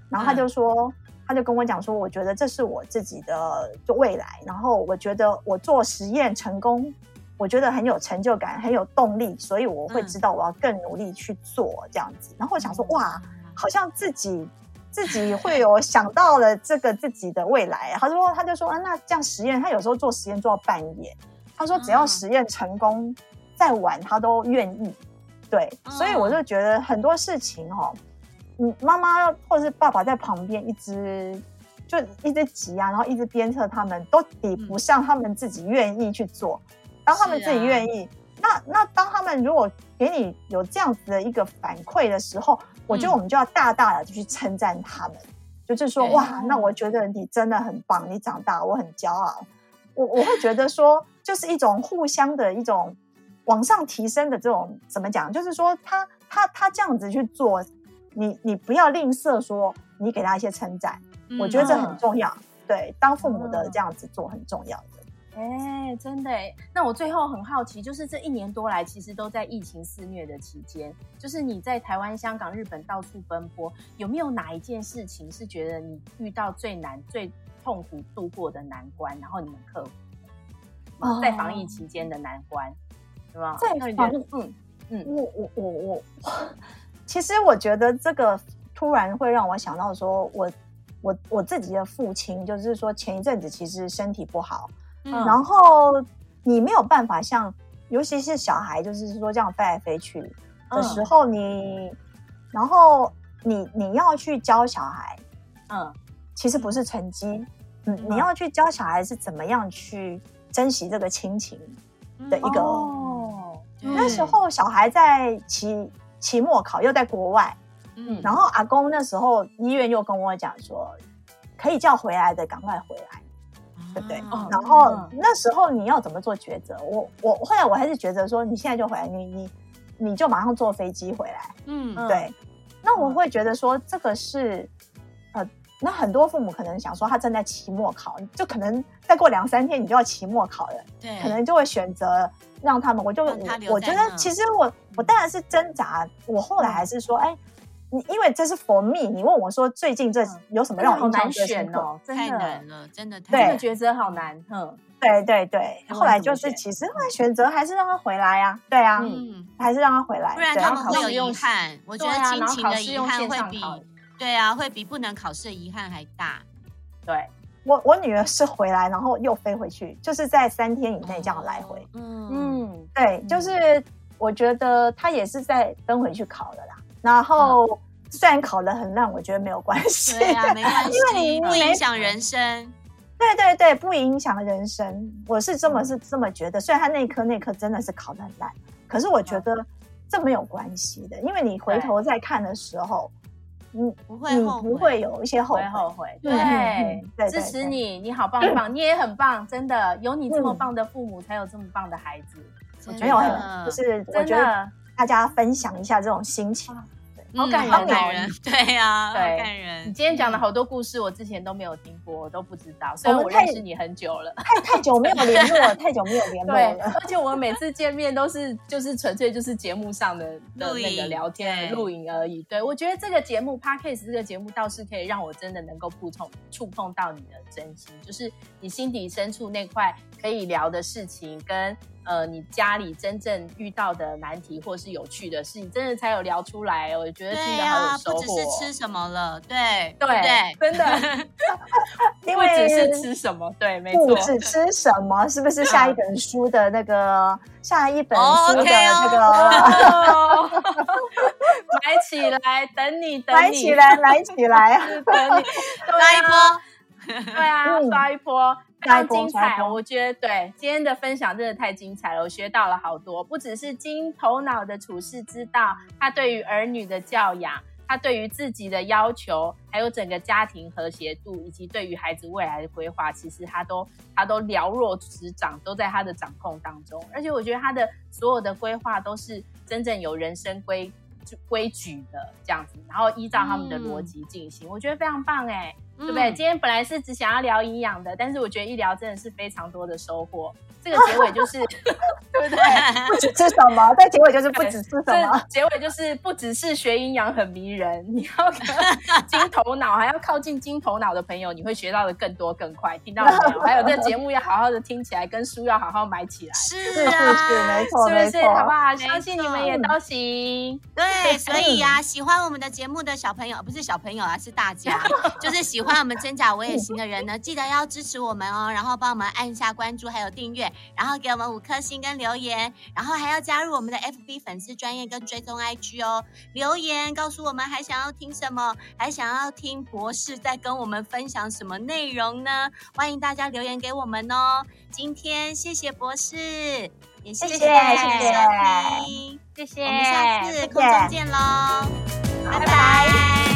[0.07, 0.89] 然后他就说，
[1.31, 6.93] 他就跟我讲说，我觉得这是我自己的就未来，然后我觉得我做实验成功。
[7.37, 12.35] 我觉得很有成就感，很有动力，所以我会知道我要更努力去做这样子。
[12.37, 13.19] 然后我想说，哇，
[13.55, 14.47] 好像自己
[14.91, 17.95] 自己会有想到了这个自己的未来。
[17.97, 21.17] 他说，他就说，啊，那这样实验，他有时候做实验做到半夜。
[21.57, 23.15] 他说，只要实验成功，
[23.55, 24.93] 再晚他都愿意。
[25.49, 27.91] 对，所以我就觉得很多事情哦，
[28.61, 31.41] 嗯，妈妈或者是爸爸在旁边一直
[31.87, 36.61] 就一直急啊，然后一直鞭策他们，都比不上他们自己愿意去做。
[37.03, 38.07] 当他们自己愿意，
[38.39, 45.17] 啊、那那当他们如果给你有这样子的一个反馈的时候，嗯、我觉得我们就要大大的去称赞他们，
[45.67, 49.43] 就是说哇，那我觉得你真的很棒，你长大我很骄傲。
[49.95, 52.95] 我我会觉得说，就是一种互相的一种
[53.45, 55.33] 往上提升的这种怎么讲？
[55.33, 57.61] 就是说他他他这样子去做，
[58.13, 62.35] 你你不要吝啬说你给他一些称赞，嗯、我觉得这很重要。
[62.67, 64.85] 对，当父母的这样子做很重要的。
[65.33, 77.31] 哎、欸，真的哎，那我最后很好奇，就是这一年多来，其实都在疫情肆虐的期间，就是你在台湾、香港、日本到处奔波，有没有哪一件事情是觉得你遇到最难、最
[77.63, 79.91] 痛苦度过的难关，然后你们克服？
[80.99, 82.69] 哦，在防疫期间的难关，
[83.31, 83.57] 对吧？
[83.57, 84.53] 在防疫，嗯
[84.89, 86.03] 嗯，我我我我，
[87.11, 88.39] 其实我觉得这个
[88.73, 90.49] 突然会让我想到说，我
[91.01, 94.69] 我我自己的父亲，就是说前一阵子其实身体不好。
[95.03, 96.01] 嗯、然后
[96.41, 97.53] 你没有办法像，
[97.89, 100.21] 尤其是小孩，就是说这样飞来飞去
[100.69, 101.97] 的时候，你，嗯、
[102.49, 103.11] 然后
[103.43, 105.19] 你你要去教小孩，
[105.67, 105.93] 嗯，
[106.33, 107.45] 其实不是成绩，
[107.87, 111.59] 嗯，你要去教小孩是怎么样去珍惜这个亲情
[112.29, 112.61] 的一个。
[112.61, 115.91] 哦，那时候小孩在期
[116.21, 117.53] 期末考，又在国外，
[117.97, 120.95] 嗯，然后阿公那时候医院又跟我讲说，
[121.57, 123.19] 可以叫回来的，赶快回来。
[123.93, 124.23] 对不对？
[124.31, 126.77] 哦、然后、嗯、那时候你要怎么做抉择？
[126.89, 129.49] 我我后来我还是觉得说，你现在就回来，你你
[129.97, 131.53] 你就马上坐飞机回来。
[131.65, 132.33] 嗯，对。
[132.81, 134.90] 那我会觉得说，这个是呃，
[135.81, 142.29] 那很多父母可能想说，他正在期末考，就可能再过两三天你就要期末考了，对，可能就会选择
[142.61, 143.03] 让他们。
[143.03, 143.37] 我就我
[143.71, 147.35] 我觉得，其实我我当然是挣扎，我后来还是说，哎。
[147.93, 151.77] 你因为这是 for me，你问我说最近这有什么让我印象最深刻？
[151.77, 154.41] 哦，真的太难了，真的太难，对，抉择好难。
[154.49, 161.77] 哼，对对对，后来就是其实后来选择还是让他回来呀，对啊，嗯，还是让他回来，不然他们会有遗憾。
[161.85, 163.61] 我觉得亲情的遗憾会比
[164.21, 166.43] 对啊，会比不能考试的遗憾还大。
[167.03, 167.27] 对，
[167.63, 171.83] 我我女儿是回来，然后又飞回去，就是在三天以内这样来回。
[171.95, 173.83] 嗯嗯，对，就是
[174.19, 176.77] 我觉得她也是在登回去考的啦。
[177.01, 177.79] 然后
[178.11, 182.71] 虽然考得很烂，我觉得没有关系，对啊，没关系，因为你不影响人生。
[183.17, 186.61] 对对对，不影响人生，我是这么是这么觉得。
[186.61, 188.51] 虽然他那科那科真的是考得很烂，
[188.87, 189.65] 可是我觉得
[190.07, 193.09] 这没有关系的，因为你回头再看的时候，
[193.71, 195.63] 你不会你不会有一些后悔。
[195.73, 202.37] 后悔，对， 支持你，你好棒棒，你也很棒，真的有你这么棒的父母，才有这么棒的孩子。
[202.99, 203.21] 没有，
[203.65, 204.69] 就是我觉得。
[204.93, 206.75] 大家分享一下这种心情，
[207.35, 209.87] 好感人，感人， 对呀，对，感人。
[209.87, 212.93] 你今天讲了好多故事，我之前都没有听过，我都不知道。
[212.95, 216.91] 虽然我认识你很久了，太太久没有联络，太久没有联络了。
[217.01, 222.43] 而且我们每次见面都是就是纯粹就是节目上的的那个聊天录影而已。
[222.43, 231.75] 对，我觉得这个节目 Podcast 这个节目倒是可以让我真的能够触碰触碰到你的真心，就是你心底深处那块可以聊的事情跟。
[232.03, 236.97] 呃，你家里真正遇到的难题或是有趣的事，你真的才有聊出来。
[236.97, 238.21] 我觉得听得好有收获。
[238.21, 241.27] 不只是吃什么了，对对对，真的。
[242.25, 249.17] 因为不只是吃什么，对，没错，不只吃什么，是不是下一本书的那个下一本书的那个？
[249.17, 250.51] 哦 okay 哦、
[251.83, 255.43] 买起来，等你，等你，买起来，买起来， 等你，
[255.85, 256.35] 刷一波，
[257.33, 258.57] 对啊，刷一波。
[258.81, 277.03] 非常精彩，我觉得对今天的分享真的太精彩了，我学到了好多，不只是金头脑的处世之道，他对于儿女的教养，他对于自己的要求，还有整个家庭和谐度，以及对于孩子未来的规划，其实他都他都了若指掌，都在他的掌控当中。
[277.13, 280.91] 而且我觉得他的所有的规划都是真正有人生规
[281.47, 285.75] 规矩的这样子，然后依照他们的逻辑进行，嗯、我觉得非常棒哎。
[285.97, 286.31] 对不对？
[286.33, 290.53] 今天本来是只想要聊营养的，但是我觉得一聊真的是非常多的收获。
[290.83, 291.59] 这个结尾就是，
[292.33, 292.57] 对不对？
[293.07, 295.39] 不只是什么，但结尾就是不只是什么。
[295.47, 298.51] 结尾就是不只是学营养很迷人，你要
[299.27, 302.97] 金头脑，还要靠近金头脑的朋友，你会学到的更多更快。
[302.97, 303.59] 听到没有？
[303.61, 306.53] 还有这个节目要好好的听起来，跟书要好好买起来。
[306.55, 308.43] 是是是，没错，是不是？
[308.47, 308.95] 好不好？
[308.95, 310.81] 相信你们也都行。
[310.95, 314.99] 对， 所以呀，喜欢我们的节目的小朋友，不是小朋友啊，是大家，
[315.39, 320.71] 就是喜欢我们真假我也行 的人呢，记得要支持我们哦，然后帮我们按下关注，还有订阅。
[320.95, 326.23] 然后给我们五颗星跟留言，然后还要加入我们的 FB 粉丝专页跟追踪 IG 哦。
[326.53, 332.69] 留言告诉我们还想要听什么，还想要听博士在跟我们分享什么内容呢？
[332.95, 334.65] 欢迎大家留言给我们哦。
[334.91, 336.35] 今天谢谢博士，
[337.23, 341.87] 也谢谢大家收听，谢谢，我们下次空中见喽，
[342.45, 343.50] 拜拜。